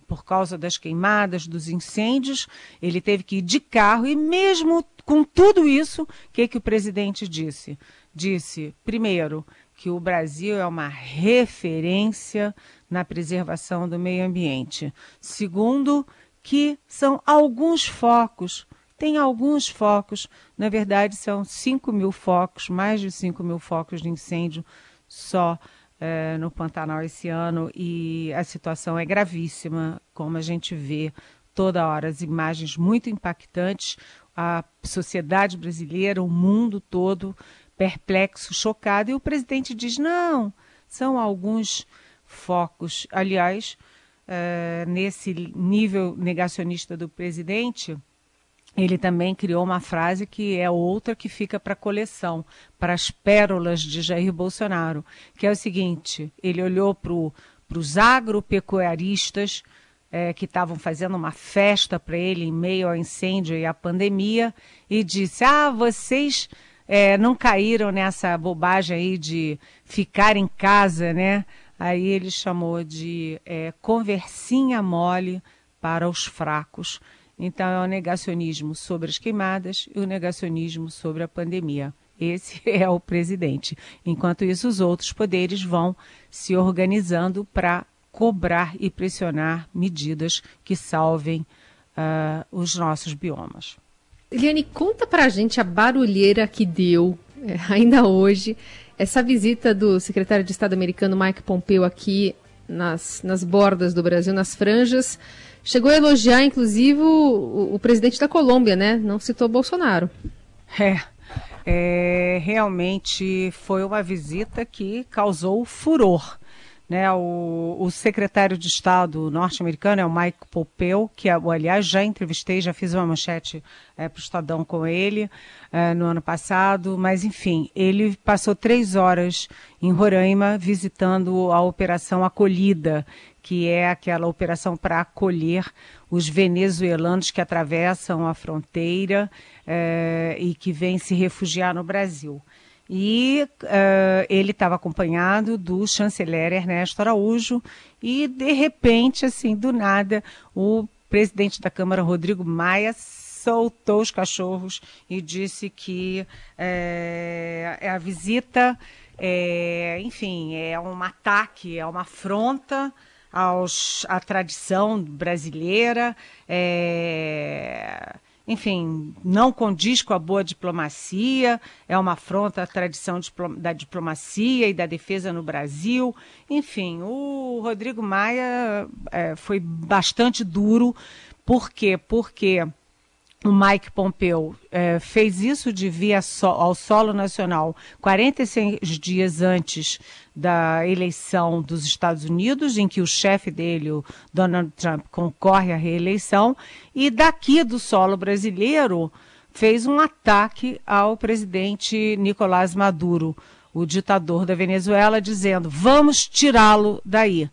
por 0.07 0.25
causa 0.25 0.57
das 0.57 0.79
queimadas, 0.79 1.47
dos 1.47 1.69
incêndios, 1.69 2.49
ele 2.81 3.01
teve 3.01 3.23
que 3.23 3.37
ir 3.37 3.43
de 3.43 3.61
carro 3.61 4.07
e 4.07 4.17
mesmo 4.17 4.83
com 5.05 5.23
tudo 5.23 5.69
isso, 5.69 6.03
o 6.03 6.09
que, 6.33 6.49
que 6.49 6.59
o 6.59 6.63
presidente 6.63 7.29
disse? 7.29 7.79
Disse, 8.15 8.75
primeiro, 8.85 9.47
que 9.75 9.91
o 9.91 10.01
Brasil 10.01 10.57
é 10.57 10.67
uma 10.67 10.89
referência 10.89 12.55
na 12.91 13.05
preservação 13.05 13.89
do 13.89 13.99
meio 13.99 14.25
ambiente. 14.25 14.93
Segundo, 15.21 16.07
que 16.43 16.79
são 16.87 17.23
alguns 17.27 17.87
focos, 17.87 18.67
tem 18.97 19.17
alguns 19.17 19.69
focos, 19.69 20.29
na 20.57 20.69
verdade 20.69 21.15
são 21.15 21.45
5 21.45 21.93
mil 21.93 22.11
focos, 22.11 22.69
mais 22.69 23.01
de 23.01 23.11
5 23.11 23.45
mil 23.45 23.59
focos 23.59 24.03
de 24.03 24.09
incêndio 24.09 24.65
só 25.07 25.59
é, 26.01 26.37
no 26.39 26.51
Pantanal 26.51 27.03
esse 27.03 27.29
ano 27.29 27.71
e 27.75 28.33
a 28.35 28.43
situação 28.45 28.99
é 28.99 29.05
gravíssima, 29.05 30.01
como 30.13 30.37
a 30.37 30.41
gente 30.41 30.75
vê 30.75 31.13
toda 31.55 31.87
hora, 31.87 32.09
as 32.09 32.23
imagens 32.23 32.77
muito 32.77 33.11
impactantes, 33.11 33.97
a 34.37 34.65
sociedade 34.83 35.57
brasileira, 35.57 36.23
o 36.23 36.29
mundo 36.29 36.81
todo 36.81 37.37
perplexo, 37.77 38.55
chocado, 38.55 39.11
e 39.11 39.15
o 39.15 39.21
presidente 39.21 39.75
diz: 39.75 39.99
não, 39.99 40.53
são 40.87 41.19
alguns 41.19 41.87
focos. 42.29 43.07
Aliás, 43.11 43.77
é, 44.29 44.85
nesse 44.87 45.33
nível 45.57 46.15
negacionista 46.17 46.97
do 46.97 47.09
presidente, 47.09 47.97
ele 48.77 48.99
também 48.99 49.35
criou 49.35 49.65
uma 49.65 49.81
frase 49.81 50.27
que 50.27 50.57
é 50.59 50.71
outra 50.71 51.17
que 51.17 51.29
fica 51.29 51.59
para 51.59 51.75
coleção, 51.75 52.45
para 52.79 52.93
as 52.93 53.11
pérolas 53.11 53.81
de 53.81 54.03
Jair 54.03 54.33
Bolsonaro, 54.33 55.05
que 55.37 55.47
é 55.47 55.51
o 55.51 55.57
seguinte: 55.57 56.33
ele 56.41 56.63
olhou 56.63 56.95
para 56.95 57.79
os 57.79 57.97
agropecuaristas 57.97 59.65
é, 60.13 60.33
que 60.33 60.45
estavam 60.45 60.77
fazendo 60.77 61.17
uma 61.17 61.33
festa 61.33 61.99
para 61.99 62.17
ele 62.17 62.45
em 62.45 62.53
meio 62.53 62.89
ao 62.89 62.95
incêndio 62.95 63.57
e 63.57 63.65
à 63.65 63.73
pandemia 63.73 64.55
e 64.89 65.03
disse: 65.03 65.43
Ah, 65.45 65.71
vocês 65.71 66.49
é, 66.87 67.19
não 67.19 67.35
caíram 67.35 67.91
nessa 67.91 68.37
bobagem 68.39 68.97
aí 68.97 69.19
de 69.19 69.59
ficar 69.85 70.37
em 70.37 70.47
casa, 70.47 71.13
né? 71.13 71.45
Aí 71.79 72.07
ele 72.07 72.31
chamou 72.31 72.83
de 72.83 73.41
é, 73.47 73.73
conversinha 73.81 74.83
mole 74.83 75.43
para 75.81 76.09
os 76.09 76.25
fracos. 76.25 77.01
Então, 77.39 77.69
é 77.69 77.85
o 77.85 77.87
negacionismo 77.87 78.75
sobre 78.75 79.09
as 79.09 79.19
queimadas 79.19 79.89
e 79.95 80.01
o 80.01 80.07
negacionismo 80.07 80.91
sobre 80.91 81.23
a 81.23 81.29
pandemia. 81.29 81.95
Esse 82.21 82.61
é 82.69 82.89
o 82.89 82.99
presidente. 82.99 83.77
Enquanto 84.05 84.45
isso, 84.45 84.67
os 84.67 84.81
outros 84.81 85.13
poderes 85.13 85.63
vão 85.63 85.95
se 86.31 86.57
organizando 86.57 87.45
para 87.45 87.87
cobrar 88.11 88.75
e 88.81 88.91
pressionar 88.91 89.69
medidas 89.73 90.43
que 90.65 90.75
salvem 90.75 91.47
uh, 91.97 92.45
os 92.51 92.75
nossos 92.75 93.15
biomas. 93.15 93.77
Eliane, 94.31 94.63
conta 94.65 95.07
para 95.07 95.25
a 95.25 95.29
gente 95.29 95.61
a 95.61 95.65
barulheira 95.65 96.47
que 96.47 96.67
deu, 96.67 97.19
é, 97.47 97.57
ainda 97.73 98.07
hoje, 98.07 98.57
essa 98.99 99.23
visita 99.23 99.75
do 99.75 100.01
secretário 100.01 100.45
de 100.45 100.53
Estado 100.53 100.73
americano 100.73 101.17
Mike 101.17 101.43
Pompeo 101.43 101.85
aqui 101.85 102.35
nas, 102.69 103.23
nas 103.23 103.43
bordas 103.43 103.95
do 103.95 104.03
Brasil, 104.03 104.33
nas 104.35 104.55
franjas. 104.55 105.19
Chegou 105.65 105.91
a 105.91 105.97
elogiar, 105.97 106.43
inclusive, 106.43 107.01
o, 107.01 107.75
o 107.75 107.79
presidente 107.79 108.19
da 108.19 108.29
Colômbia, 108.29 108.77
né? 108.77 108.97
Não 108.97 109.19
citou 109.19 109.49
Bolsonaro. 109.49 110.11
É, 110.79 111.01
é, 111.65 112.41
realmente 112.43 113.51
foi 113.53 113.85
uma 113.85 114.03
visita 114.03 114.65
que 114.65 115.05
causou 115.11 115.65
furor. 115.65 116.39
Né, 116.89 117.13
o, 117.13 117.77
o, 117.79 117.91
secretário 117.91 118.57
de 118.57 118.67
Estado 118.67 119.31
norte-americano 119.31 120.01
é 120.01 120.07
o 120.07 120.11
Mike 120.11 120.39
Pompeo, 120.51 121.11
que, 121.15 121.29
aliás, 121.29 121.85
já 121.85 122.03
entrevistei, 122.03 122.63
já 122.63 122.73
fiz 122.73 122.95
uma 122.95 123.05
manchete 123.05 123.63
é, 123.95 124.09
para 124.09 124.19
o 124.19 124.23
Estadão 124.23 124.65
com 124.65 124.87
ele 124.87 125.29
é, 125.71 125.93
no 125.93 126.07
ano 126.07 126.23
passado, 126.23 126.97
mas, 126.97 127.25
enfim, 127.25 127.71
ele 127.77 128.17
passou 128.25 128.55
três 128.55 128.97
horas 128.97 129.51
em 129.83 129.93
Roraima 129.93 130.57
visitando 130.57 131.53
a 131.53 131.61
Operação 131.61 132.25
Acolhida, 132.25 133.05
que 133.43 133.69
é 133.69 133.91
aquela 133.91 134.27
operação 134.27 134.75
para 134.75 135.01
acolher 135.01 135.67
os 136.11 136.27
venezuelanos 136.27 137.31
que 137.31 137.41
atravessam 137.41 138.27
a 138.27 138.33
fronteira 138.33 139.31
eh, 139.67 140.37
e 140.39 140.55
que 140.55 140.73
vêm 140.73 140.99
se 140.99 141.15
refugiar 141.15 141.75
no 141.75 141.85
Brasil. 141.85 142.43
E 142.89 143.47
uh, 143.65 144.27
ele 144.31 144.53
estava 144.53 144.77
acompanhado 144.77 145.59
do 145.59 145.87
chanceler 145.87 146.53
Ernesto 146.53 147.01
Araújo 147.01 147.63
e, 148.03 148.27
de 148.27 148.53
repente, 148.53 149.27
assim, 149.27 149.55
do 149.55 149.73
nada, 149.73 150.25
o 150.55 150.89
presidente 151.09 151.61
da 151.61 151.71
Câmara, 151.71 152.03
Rodrigo 152.03 152.45
Maia, 152.45 152.95
soltou 152.95 154.01
os 154.01 154.11
cachorros 154.11 154.81
e 155.09 155.23
disse 155.23 155.71
que 155.71 156.27
é, 156.57 157.79
a 157.91 157.99
visita, 157.99 158.79
é, 159.17 160.01
enfim, 160.03 160.55
é 160.57 160.79
um 160.79 161.03
ataque, 161.03 161.79
é 161.79 161.87
uma 161.87 162.03
afronta 162.03 162.93
aos, 163.33 164.05
à 164.09 164.21
tradição 164.21 165.03
brasileira, 165.03 166.17
é, 166.49 168.17
enfim, 168.49 169.15
não 169.23 169.53
condiz 169.53 170.01
com 170.01 170.15
a 170.15 170.19
boa 170.19 170.43
diplomacia, 170.43 171.61
é 171.87 171.99
uma 171.99 172.13
afronta 172.13 172.63
à 172.63 172.67
tradição 172.67 173.21
da 173.59 173.75
diplomacia 173.75 174.67
e 174.67 174.73
da 174.73 174.87
defesa 174.87 175.35
no 175.35 175.43
Brasil. 175.43 176.17
Enfim, 176.49 177.03
o 177.03 177.61
Rodrigo 177.63 178.03
Maia 178.03 178.89
é, 179.13 179.37
foi 179.37 179.61
bastante 179.61 180.43
duro. 180.43 180.97
Por 181.45 181.71
quê? 181.71 181.99
Porque 181.99 182.67
o 183.45 183.53
Mike 183.53 183.93
Pompeo 183.93 184.57
é, 184.71 184.99
fez 184.99 185.41
isso 185.41 185.73
de 185.73 185.89
vir 185.89 186.21
so, 186.23 186.47
ao 186.47 186.75
solo 186.75 187.13
nacional 187.13 187.77
46 188.01 188.81
dias 188.99 189.41
antes 189.41 190.01
da 190.35 190.87
eleição 190.87 191.63
dos 191.63 191.85
Estados 191.85 192.25
Unidos, 192.25 192.77
em 192.77 192.89
que 192.89 193.01
o 193.01 193.07
chefe 193.07 193.51
dele, 193.51 193.93
o 193.93 194.05
Donald 194.35 194.73
Trump, 194.77 195.05
concorre 195.11 195.73
à 195.73 195.77
reeleição, 195.77 196.57
e 196.93 197.11
daqui 197.11 197.63
do 197.63 197.79
solo 197.79 198.17
brasileiro 198.17 199.11
fez 199.53 199.87
um 199.87 200.01
ataque 200.01 200.81
ao 200.85 201.17
presidente 201.17 202.17
Nicolás 202.17 202.75
Maduro, 202.75 203.37
o 203.73 203.87
ditador 203.87 204.45
da 204.47 204.55
Venezuela, 204.55 205.21
dizendo: 205.21 205.71
vamos 205.71 206.27
tirá-lo 206.27 207.01
daí 207.05 207.49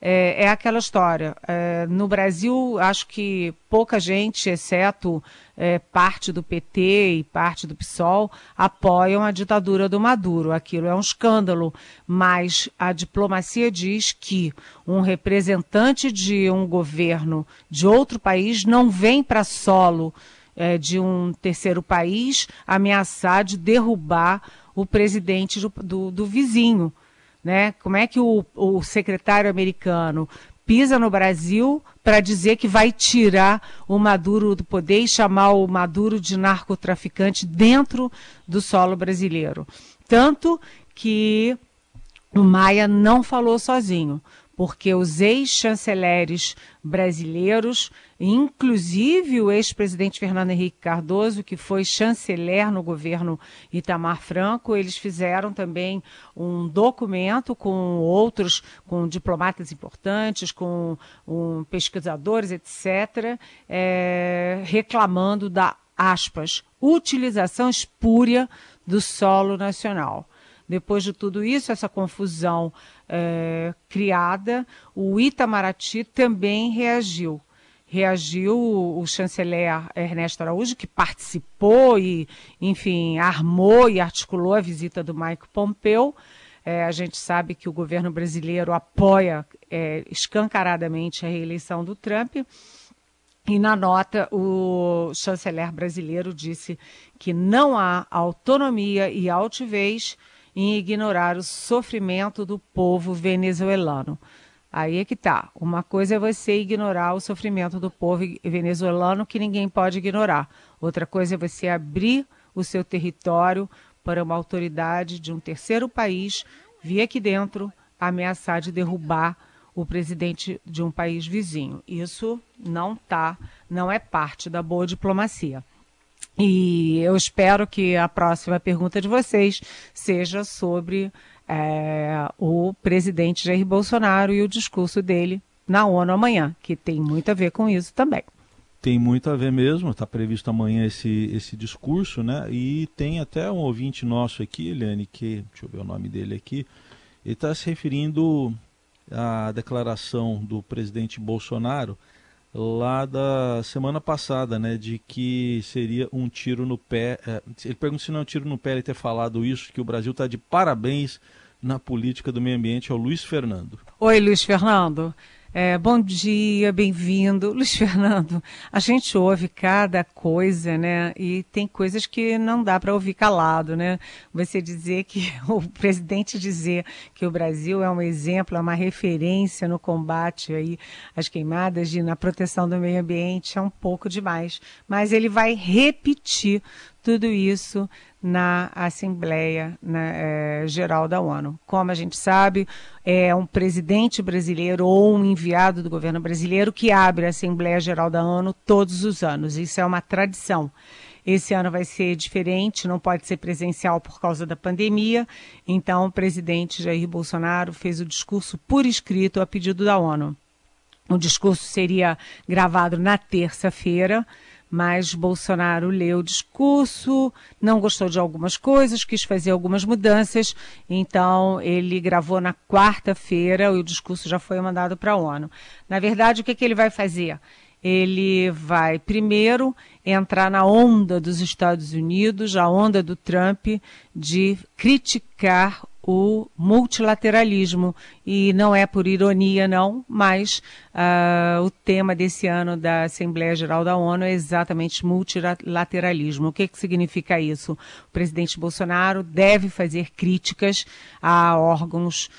é, 0.00 0.44
é 0.44 0.48
aquela 0.48 0.78
história. 0.78 1.36
É, 1.46 1.86
no 1.88 2.06
Brasil, 2.06 2.78
acho 2.78 3.06
que 3.06 3.52
pouca 3.68 3.98
gente, 3.98 4.48
exceto 4.48 5.22
é, 5.56 5.78
parte 5.78 6.32
do 6.32 6.42
PT 6.42 7.16
e 7.16 7.24
parte 7.24 7.66
do 7.66 7.74
PSOL, 7.74 8.30
apoiam 8.56 9.22
a 9.22 9.30
ditadura 9.30 9.88
do 9.88 9.98
Maduro. 9.98 10.52
Aquilo 10.52 10.86
é 10.86 10.94
um 10.94 11.00
escândalo, 11.00 11.74
mas 12.06 12.68
a 12.78 12.92
diplomacia 12.92 13.70
diz 13.70 14.12
que 14.12 14.52
um 14.86 15.00
representante 15.00 16.12
de 16.12 16.50
um 16.50 16.66
governo 16.66 17.46
de 17.68 17.86
outro 17.86 18.18
país 18.18 18.64
não 18.64 18.88
vem 18.88 19.22
para 19.22 19.42
solo 19.42 20.14
é, 20.54 20.78
de 20.78 20.98
um 20.98 21.32
terceiro 21.40 21.82
país 21.82 22.46
ameaçar 22.66 23.44
de 23.44 23.56
derrubar 23.56 24.42
o 24.74 24.86
presidente 24.86 25.58
do, 25.58 25.72
do, 25.82 26.10
do 26.10 26.24
vizinho. 26.24 26.92
Né? 27.42 27.72
Como 27.82 27.96
é 27.96 28.06
que 28.06 28.20
o, 28.20 28.44
o 28.54 28.82
secretário 28.82 29.48
americano 29.48 30.28
pisa 30.66 30.98
no 30.98 31.08
Brasil 31.08 31.82
para 32.04 32.20
dizer 32.20 32.56
que 32.56 32.68
vai 32.68 32.92
tirar 32.92 33.62
o 33.86 33.98
Maduro 33.98 34.54
do 34.54 34.64
poder 34.64 35.00
e 35.00 35.08
chamar 35.08 35.52
o 35.52 35.66
Maduro 35.66 36.20
de 36.20 36.36
narcotraficante 36.36 37.46
dentro 37.46 38.12
do 38.46 38.60
solo 38.60 38.96
brasileiro? 38.96 39.66
Tanto 40.06 40.60
que 40.94 41.56
o 42.34 42.42
Maia 42.42 42.86
não 42.86 43.22
falou 43.22 43.58
sozinho 43.58 44.20
porque 44.58 44.92
os 44.92 45.20
ex-chanceleres 45.20 46.56
brasileiros, 46.82 47.92
inclusive 48.18 49.40
o 49.40 49.52
ex-presidente 49.52 50.18
Fernando 50.18 50.50
Henrique 50.50 50.78
Cardoso, 50.80 51.44
que 51.44 51.56
foi 51.56 51.84
chanceler 51.84 52.68
no 52.72 52.82
governo 52.82 53.38
Itamar 53.72 54.20
Franco, 54.20 54.74
eles 54.74 54.98
fizeram 54.98 55.52
também 55.52 56.02
um 56.34 56.66
documento 56.66 57.54
com 57.54 57.98
outros, 57.98 58.60
com 58.84 59.06
diplomatas 59.06 59.70
importantes, 59.70 60.50
com 60.50 60.98
um, 61.24 61.62
pesquisadores, 61.62 62.50
etc., 62.50 63.38
é, 63.68 64.60
reclamando 64.64 65.48
da, 65.48 65.76
aspas, 65.96 66.64
utilização 66.82 67.70
espúria 67.70 68.50
do 68.84 69.00
solo 69.00 69.56
nacional. 69.56 70.28
Depois 70.68 71.02
de 71.02 71.14
tudo 71.14 71.42
isso, 71.42 71.72
essa 71.72 71.88
confusão 71.88 72.72
é, 73.08 73.74
criada, 73.88 74.66
o 74.94 75.18
Itamaraty 75.18 76.04
também 76.04 76.70
reagiu. 76.70 77.40
Reagiu 77.86 78.58
o 78.58 79.06
chanceler 79.06 79.88
Ernesto 79.96 80.42
Araújo, 80.42 80.76
que 80.76 80.86
participou 80.86 81.98
e, 81.98 82.28
enfim, 82.60 83.18
armou 83.18 83.88
e 83.88 83.98
articulou 83.98 84.52
a 84.52 84.60
visita 84.60 85.02
do 85.02 85.14
Mike 85.14 85.48
Pompeu. 85.54 86.14
É, 86.64 86.84
a 86.84 86.90
gente 86.90 87.16
sabe 87.16 87.54
que 87.54 87.66
o 87.66 87.72
governo 87.72 88.10
brasileiro 88.10 88.74
apoia 88.74 89.46
é, 89.70 90.04
escancaradamente 90.10 91.24
a 91.24 91.28
reeleição 91.30 91.82
do 91.82 91.96
Trump. 91.96 92.36
E 93.48 93.58
na 93.58 93.74
nota, 93.74 94.28
o 94.30 95.10
chanceler 95.14 95.72
brasileiro 95.72 96.34
disse 96.34 96.78
que 97.18 97.32
não 97.32 97.78
há 97.78 98.06
autonomia 98.10 99.08
e 99.10 99.30
altivez 99.30 100.18
em 100.60 100.76
ignorar 100.76 101.36
o 101.36 101.42
sofrimento 101.44 102.44
do 102.44 102.58
povo 102.58 103.14
venezuelano. 103.14 104.18
Aí 104.72 104.98
é 104.98 105.04
que 105.04 105.14
tá. 105.14 105.50
Uma 105.54 105.84
coisa 105.84 106.16
é 106.16 106.18
você 106.18 106.60
ignorar 106.60 107.14
o 107.14 107.20
sofrimento 107.20 107.78
do 107.78 107.88
povo 107.88 108.24
venezuelano 108.42 109.24
que 109.24 109.38
ninguém 109.38 109.68
pode 109.68 109.98
ignorar. 109.98 110.50
Outra 110.80 111.06
coisa 111.06 111.36
é 111.36 111.38
você 111.38 111.68
abrir 111.68 112.26
o 112.56 112.64
seu 112.64 112.82
território 112.82 113.70
para 114.02 114.20
uma 114.20 114.34
autoridade 114.34 115.20
de 115.20 115.32
um 115.32 115.38
terceiro 115.38 115.88
país 115.88 116.44
vir 116.82 117.02
aqui 117.02 117.20
dentro 117.20 117.72
ameaçar 117.96 118.60
de 118.60 118.72
derrubar 118.72 119.36
o 119.76 119.86
presidente 119.86 120.60
de 120.66 120.82
um 120.82 120.90
país 120.90 121.24
vizinho. 121.24 121.84
Isso 121.86 122.40
não 122.58 122.96
tá, 122.96 123.38
não 123.70 123.92
é 123.92 124.00
parte 124.00 124.50
da 124.50 124.60
boa 124.60 124.84
diplomacia. 124.84 125.62
E 126.38 126.98
eu 127.00 127.16
espero 127.16 127.66
que 127.66 127.96
a 127.96 128.08
próxima 128.08 128.60
pergunta 128.60 129.00
de 129.00 129.08
vocês 129.08 129.60
seja 129.92 130.44
sobre 130.44 131.12
é, 131.48 132.30
o 132.38 132.72
presidente 132.74 133.44
Jair 133.44 133.64
Bolsonaro 133.64 134.32
e 134.32 134.42
o 134.42 134.48
discurso 134.48 135.02
dele 135.02 135.42
na 135.66 135.84
ONU 135.84 136.12
amanhã, 136.12 136.54
que 136.62 136.76
tem 136.76 137.00
muito 137.00 137.30
a 137.30 137.34
ver 137.34 137.50
com 137.50 137.68
isso 137.68 137.92
também. 137.92 138.22
Tem 138.80 138.98
muito 138.98 139.28
a 139.28 139.34
ver 139.34 139.50
mesmo, 139.50 139.90
está 139.90 140.06
previsto 140.06 140.48
amanhã 140.48 140.86
esse, 140.86 141.30
esse 141.34 141.56
discurso, 141.56 142.22
né? 142.22 142.46
E 142.50 142.86
tem 142.96 143.18
até 143.18 143.50
um 143.50 143.56
ouvinte 143.56 144.06
nosso 144.06 144.40
aqui, 144.40 144.68
Eliane, 144.68 145.06
que, 145.06 145.44
deixa 145.50 145.66
eu 145.66 145.68
ver 145.68 145.80
o 145.80 145.84
nome 145.84 146.08
dele 146.08 146.36
aqui, 146.36 146.64
ele 147.24 147.34
está 147.34 147.52
se 147.54 147.68
referindo 147.68 148.54
a 149.10 149.50
declaração 149.50 150.36
do 150.44 150.62
presidente 150.62 151.18
Bolsonaro 151.18 151.98
lá 152.52 153.04
da 153.04 153.62
semana 153.62 154.00
passada, 154.00 154.58
né, 154.58 154.76
de 154.76 154.98
que 154.98 155.60
seria 155.62 156.08
um 156.12 156.28
tiro 156.28 156.64
no 156.64 156.78
pé. 156.78 157.18
É, 157.26 157.42
ele 157.64 157.74
pergunta 157.74 158.02
se 158.02 158.10
não 158.10 158.20
é 158.20 158.22
um 158.22 158.26
tiro 158.26 158.48
no 158.48 158.58
pé 158.58 158.72
ele 158.72 158.82
ter 158.82 158.94
falado 158.94 159.44
isso, 159.44 159.72
que 159.72 159.80
o 159.80 159.84
Brasil 159.84 160.12
está 160.12 160.26
de 160.26 160.38
parabéns 160.38 161.20
na 161.62 161.78
política 161.78 162.30
do 162.30 162.40
meio 162.40 162.56
ambiente, 162.56 162.90
é 162.90 162.94
o 162.94 162.98
Luiz 162.98 163.24
Fernando. 163.24 163.78
Oi, 163.98 164.20
Luiz 164.20 164.42
Fernando. 164.42 165.14
É, 165.54 165.78
bom 165.78 165.98
dia, 165.98 166.70
bem-vindo. 166.70 167.52
Luiz 167.54 167.74
Fernando, 167.74 168.42
a 168.70 168.78
gente 168.78 169.16
ouve 169.16 169.48
cada 169.48 170.04
coisa, 170.04 170.76
né? 170.76 171.14
E 171.16 171.42
tem 171.44 171.66
coisas 171.66 172.04
que 172.04 172.36
não 172.36 172.62
dá 172.62 172.78
para 172.78 172.92
ouvir 172.92 173.14
calado, 173.14 173.74
né? 173.74 173.98
Você 174.32 174.60
dizer 174.60 175.04
que 175.04 175.32
o 175.48 175.62
presidente 175.62 176.38
dizer 176.38 176.84
que 177.14 177.24
o 177.24 177.30
Brasil 177.30 177.82
é 177.82 177.90
um 177.90 178.02
exemplo, 178.02 178.58
é 178.58 178.60
uma 178.60 178.74
referência 178.74 179.66
no 179.66 179.78
combate 179.78 180.52
aí 180.52 180.78
às 181.16 181.30
queimadas 181.30 181.94
e 181.94 182.02
na 182.02 182.14
proteção 182.14 182.68
do 182.68 182.76
meio 182.76 183.00
ambiente 183.00 183.56
é 183.56 183.62
um 183.62 183.70
pouco 183.70 184.06
demais. 184.06 184.60
Mas 184.86 185.14
ele 185.14 185.30
vai 185.30 185.54
repetir 185.54 186.62
tudo 187.08 187.24
isso 187.24 187.88
na 188.22 188.70
Assembleia 188.74 189.78
na, 189.82 190.12
é, 190.12 190.64
Geral 190.66 191.08
da 191.08 191.22
ONU. 191.22 191.58
Como 191.66 191.90
a 191.90 191.94
gente 191.94 192.14
sabe, 192.14 192.68
é 193.02 193.34
um 193.34 193.46
presidente 193.46 194.20
brasileiro 194.20 194.86
ou 194.86 195.16
um 195.16 195.24
enviado 195.24 195.82
do 195.82 195.88
governo 195.88 196.20
brasileiro 196.20 196.70
que 196.70 196.92
abre 196.92 197.24
a 197.24 197.30
Assembleia 197.30 197.80
Geral 197.80 198.10
da 198.10 198.22
ONU 198.22 198.52
todos 198.52 199.04
os 199.04 199.22
anos. 199.22 199.56
Isso 199.56 199.80
é 199.80 199.86
uma 199.86 200.02
tradição. 200.02 200.70
Esse 201.24 201.54
ano 201.54 201.70
vai 201.70 201.86
ser 201.86 202.14
diferente, 202.14 202.86
não 202.86 202.98
pode 202.98 203.26
ser 203.26 203.38
presencial 203.38 204.02
por 204.02 204.20
causa 204.20 204.44
da 204.44 204.54
pandemia. 204.54 205.26
Então, 205.66 206.04
o 206.04 206.12
presidente 206.12 206.82
Jair 206.82 207.08
Bolsonaro 207.08 207.72
fez 207.72 208.00
o 208.00 208.04
discurso 208.04 208.58
por 208.68 208.84
escrito 208.84 209.40
a 209.40 209.46
pedido 209.46 209.82
da 209.82 209.96
ONU. 209.96 210.36
O 211.08 211.16
discurso 211.16 211.64
seria 211.64 212.18
gravado 212.46 212.98
na 212.98 213.16
terça-feira 213.16 214.26
mas 214.70 215.14
Bolsonaro 215.14 215.88
leu 215.88 216.18
o 216.18 216.22
discurso, 216.22 217.32
não 217.60 217.80
gostou 217.80 218.08
de 218.08 218.18
algumas 218.18 218.56
coisas, 218.56 219.04
quis 219.04 219.22
fazer 219.22 219.50
algumas 219.50 219.84
mudanças, 219.84 220.54
então 220.88 221.60
ele 221.60 222.00
gravou 222.00 222.40
na 222.40 222.54
quarta-feira 222.68 223.64
e 223.64 223.78
o 223.78 223.82
discurso 223.82 224.28
já 224.28 224.38
foi 224.38 224.60
mandado 224.60 224.96
para 224.96 225.12
a 225.12 225.16
ONU. 225.16 225.50
Na 225.88 225.98
verdade, 225.98 226.40
o 226.40 226.44
que, 226.44 226.54
que 226.54 226.64
ele 226.64 226.74
vai 226.74 226.90
fazer? 226.90 227.40
Ele 227.82 228.50
vai 228.50 228.98
primeiro 228.98 229.74
entrar 230.04 230.50
na 230.50 230.64
onda 230.64 231.20
dos 231.20 231.40
Estados 231.40 231.92
Unidos, 231.92 232.56
a 232.56 232.68
onda 232.68 233.02
do 233.02 233.14
Trump, 233.14 233.66
de 234.14 234.58
criticar 234.76 235.86
o 236.10 236.48
multilateralismo. 236.56 237.94
E 238.24 238.54
não 238.54 238.74
é 238.74 238.86
por 238.86 239.06
ironia, 239.06 239.68
não, 239.68 240.02
mas 240.08 240.62
uh, 240.94 241.62
o 241.62 241.70
tema 241.70 242.14
desse 242.14 242.46
ano 242.46 242.78
da 242.78 243.02
Assembleia 243.02 243.54
Geral 243.54 243.84
da 243.84 243.94
ONU 243.94 244.24
é 244.24 244.32
exatamente 244.32 245.04
multilateralismo. 245.04 246.48
O 246.48 246.52
que, 246.52 246.66
que 246.66 246.78
significa 246.78 247.38
isso? 247.38 247.72
O 247.72 248.10
presidente 248.10 248.58
Bolsonaro 248.58 249.22
deve 249.22 249.68
fazer 249.68 250.10
críticas 250.12 250.86
a 251.20 251.58
órgãos 251.58 252.30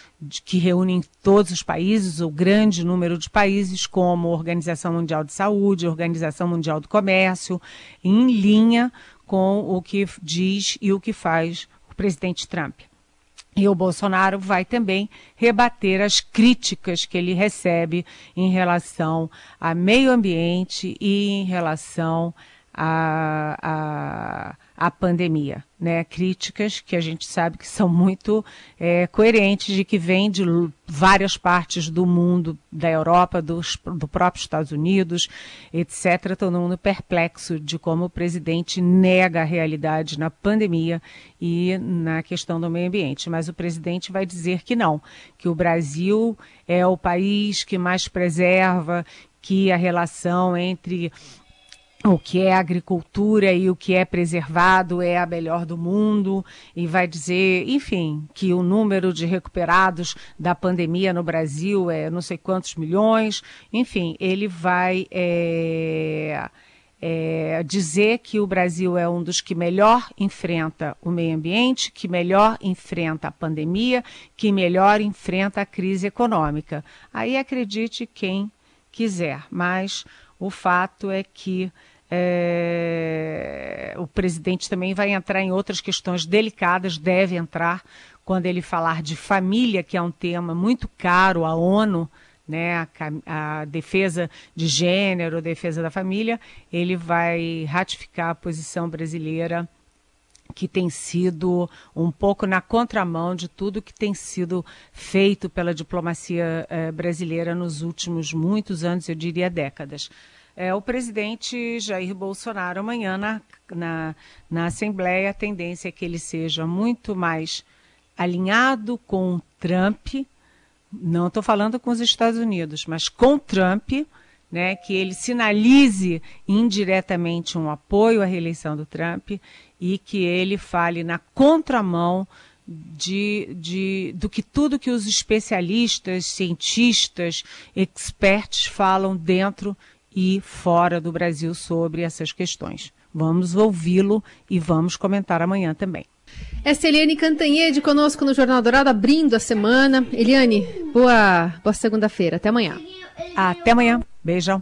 que 0.44 0.58
reúnem 0.58 1.04
todos 1.22 1.52
os 1.52 1.62
países, 1.62 2.22
o 2.22 2.30
grande 2.32 2.84
número 2.84 3.20
de 3.20 3.30
países, 3.30 3.86
como 3.86 4.30
a 4.30 4.32
Organização 4.32 4.94
Mundial 4.94 5.24
de 5.24 5.32
Saúde, 5.32 5.86
a 5.86 5.92
Organização 5.92 6.48
Mundial 6.48 6.80
do 6.80 6.88
Comércio, 6.88 7.62
em 8.04 8.32
linha 8.32 8.92
com 9.28 9.60
o 9.60 9.80
que 9.80 10.08
diz 10.24 10.76
e 10.82 10.92
o 10.92 11.00
que 11.00 11.14
faz 11.14 11.68
o 11.92 11.94
presidente 11.94 12.48
Trump. 12.48 12.89
E 13.56 13.68
o 13.68 13.76
Bolsonaro 13.76 14.40
vai 14.40 14.64
também 14.64 15.10
rebater 15.36 16.02
as 16.02 16.22
críticas 16.22 17.06
que 17.06 17.18
ele 17.18 17.34
recebe 17.34 18.06
em 18.36 18.50
relação 18.52 19.30
a 19.60 19.74
meio 19.74 20.12
ambiente 20.12 20.96
e 21.00 21.30
em 21.30 21.44
relação 21.46 22.34
a, 22.82 23.58
a 23.62 24.56
à 24.80 24.90
pandemia, 24.90 25.62
né? 25.78 26.06
Críticas 26.06 26.80
que 26.80 26.96
a 26.96 27.02
gente 27.02 27.28
sabe 27.28 27.58
que 27.58 27.68
são 27.68 27.90
muito 27.90 28.46
é, 28.80 29.08
coerentes 29.08 29.76
de 29.76 29.84
que 29.84 29.98
vêm 29.98 30.32
de 30.32 30.46
várias 30.88 31.36
partes 31.36 31.90
do 31.90 32.06
mundo, 32.06 32.58
da 32.72 32.90
Europa, 32.90 33.42
dos, 33.42 33.78
do 33.84 34.08
próprio 34.08 34.40
Estados 34.40 34.72
Unidos, 34.72 35.28
etc. 35.74 36.34
Todo 36.38 36.58
mundo 36.58 36.78
perplexo 36.78 37.60
de 37.60 37.78
como 37.78 38.06
o 38.06 38.10
presidente 38.10 38.80
nega 38.80 39.42
a 39.42 39.46
realidade 39.46 40.18
na 40.18 40.30
pandemia 40.30 41.02
e 41.42 41.78
na 41.78 42.24
questão 42.24 42.58
do 42.60 42.70
meio 42.70 42.88
ambiente. 42.88 43.30
Mas 43.30 43.50
o 43.50 43.54
presidente 43.54 44.14
vai 44.14 44.26
dizer 44.26 44.64
que 44.64 44.78
não, 44.78 45.02
que 45.38 45.50
o 45.50 45.56
Brasil 45.56 46.38
é 46.66 46.88
o 46.88 46.96
país 46.96 47.66
que 47.66 47.78
mais 47.78 48.08
preserva, 48.08 49.06
que 49.42 49.74
a 49.74 49.76
relação 49.76 50.56
entre 50.56 51.12
o 52.06 52.18
que 52.18 52.42
é 52.42 52.54
agricultura 52.54 53.52
e 53.52 53.70
o 53.70 53.76
que 53.76 53.94
é 53.94 54.06
preservado 54.06 55.02
é 55.02 55.18
a 55.18 55.26
melhor 55.26 55.66
do 55.66 55.78
mundo 55.78 56.46
e 56.74 56.88
vai 56.88 57.06
dizer, 57.06 57.68
enfim, 57.68 58.26
que 58.34 58.54
o 58.54 58.64
número 58.64 59.12
de 59.12 59.26
recuperados 59.26 60.16
da 60.38 60.56
pandemia 60.56 61.12
no 61.12 61.22
Brasil 61.22 61.92
é 61.92 62.10
não 62.10 62.22
sei 62.22 62.38
quantos 62.38 62.76
milhões, 62.76 63.44
enfim, 63.72 64.16
ele 64.18 64.48
vai 64.48 65.08
é, 65.12 66.50
é, 67.02 67.64
dizer 67.64 68.20
que 68.20 68.40
o 68.40 68.48
Brasil 68.48 68.98
é 68.98 69.08
um 69.08 69.22
dos 69.22 69.42
que 69.42 69.54
melhor 69.54 70.10
enfrenta 70.18 70.96
o 71.02 71.12
meio 71.12 71.36
ambiente, 71.36 71.92
que 71.92 72.08
melhor 72.08 72.58
enfrenta 72.62 73.28
a 73.28 73.32
pandemia, 73.32 74.06
que 74.38 74.54
melhor 74.54 75.02
enfrenta 75.02 75.62
a 75.62 75.66
crise 75.66 76.08
econômica. 76.08 76.84
Aí 77.14 77.36
acredite 77.36 78.06
quem 78.06 78.50
quiser, 78.90 79.44
mas 79.52 80.06
o 80.40 80.50
fato 80.50 81.12
é 81.12 81.24
que 81.24 81.72
é, 82.10 83.94
o 83.98 84.08
presidente 84.08 84.70
também 84.70 84.94
vai 84.94 85.12
entrar 85.12 85.42
em 85.42 85.52
outras 85.52 85.80
questões 85.80 86.26
delicadas, 86.26 86.98
deve 86.98 87.36
entrar, 87.36 87.84
quando 88.26 88.46
ele 88.46 88.62
falar 88.62 89.02
de 89.02 89.16
família, 89.16 89.84
que 89.84 89.98
é 89.98 90.02
um 90.02 90.12
tema 90.12 90.56
muito 90.56 90.88
caro 90.98 91.46
à 91.46 91.54
ONU, 91.54 92.10
né, 92.48 92.78
a, 92.78 92.88
a, 93.62 93.66
defesa 93.66 94.30
de 94.56 94.66
gênero, 94.68 95.42
defesa 95.42 95.84
da 95.84 95.92
família, 95.92 96.40
ele 96.74 96.96
vai 96.96 97.66
ratificar 97.66 98.32
a 98.32 98.36
posição 98.36 98.90
brasileira 98.90 99.70
que 100.54 100.68
tem 100.68 100.90
sido 100.90 101.70
um 101.96 102.12
pouco 102.12 102.46
na 102.46 102.62
contramão 102.62 103.36
de 103.36 103.48
tudo 103.48 103.82
que 103.82 103.94
tem 103.94 104.14
sido 104.14 104.66
feito 104.92 105.50
pela 105.50 105.74
diplomacia 105.74 106.66
eh, 106.70 106.92
brasileira 106.92 107.54
nos 107.54 107.82
últimos 107.82 108.34
muitos 108.34 108.84
anos, 108.84 109.08
eu 109.08 109.16
diria 109.16 109.50
décadas. 109.50 110.10
É, 110.56 110.74
o 110.74 110.82
presidente 110.82 111.80
Jair 111.80 112.14
Bolsonaro 112.14 112.82
amanhã 112.82 113.18
na, 113.18 113.42
na, 113.74 114.16
na 114.52 114.66
Assembleia, 114.66 115.30
a 115.30 115.34
tendência 115.34 115.88
é 115.88 115.92
que 115.92 116.04
ele 116.04 116.20
seja 116.20 116.68
muito 116.68 117.16
mais 117.16 117.64
alinhado 118.18 118.98
com 119.08 119.40
Trump. 119.58 120.26
Não 120.92 121.28
estou 121.28 121.42
falando 121.42 121.80
com 121.80 121.92
os 121.92 122.02
Estados 122.02 122.38
Unidos, 122.38 122.86
mas 122.86 123.08
com 123.08 123.40
Trump, 123.40 123.90
né, 124.52 124.76
que 124.76 124.94
ele 124.94 125.14
sinalize 125.14 126.22
indiretamente 126.48 127.58
um 127.58 127.70
apoio 127.70 128.22
à 128.22 128.26
reeleição 128.26 128.76
do 128.76 128.86
Trump 128.86 129.32
e 129.80 129.98
que 129.98 130.24
ele 130.24 130.58
fale 130.58 131.04
na 131.04 131.20
contramão 131.20 132.28
de, 132.68 133.50
de, 133.56 134.14
do 134.16 134.30
que 134.30 134.44
tudo 134.44 134.80
que 134.80 134.92
os 134.92 135.08
especialistas, 135.08 136.26
cientistas, 136.26 137.44
experts 137.76 138.66
falam 138.66 139.16
dentro 139.16 139.76
e 140.16 140.42
fora 140.42 141.00
do 141.00 141.12
Brasil 141.12 141.54
sobre 141.54 142.02
essas 142.02 142.32
questões. 142.32 142.94
Vamos 143.14 143.56
ouvi-lo 143.56 144.24
e 144.50 144.60
vamos 144.60 144.96
comentar 144.96 145.42
amanhã 145.42 145.74
também. 145.74 146.06
Essa 146.64 146.88
é 146.88 146.90
Eliane 146.90 147.16
Cantanhede 147.16 147.82
conosco 147.82 148.24
no 148.24 148.34
Jornal 148.34 148.62
Dourado, 148.62 148.90
abrindo 148.90 149.34
a 149.36 149.40
semana. 149.40 150.06
Eliane, 150.12 150.68
boa, 150.94 151.54
boa 151.64 151.74
segunda-feira. 151.74 152.36
Até 152.36 152.50
amanhã. 152.50 152.80
Até 153.36 153.72
amanhã. 153.72 154.00
Beijão. 154.24 154.62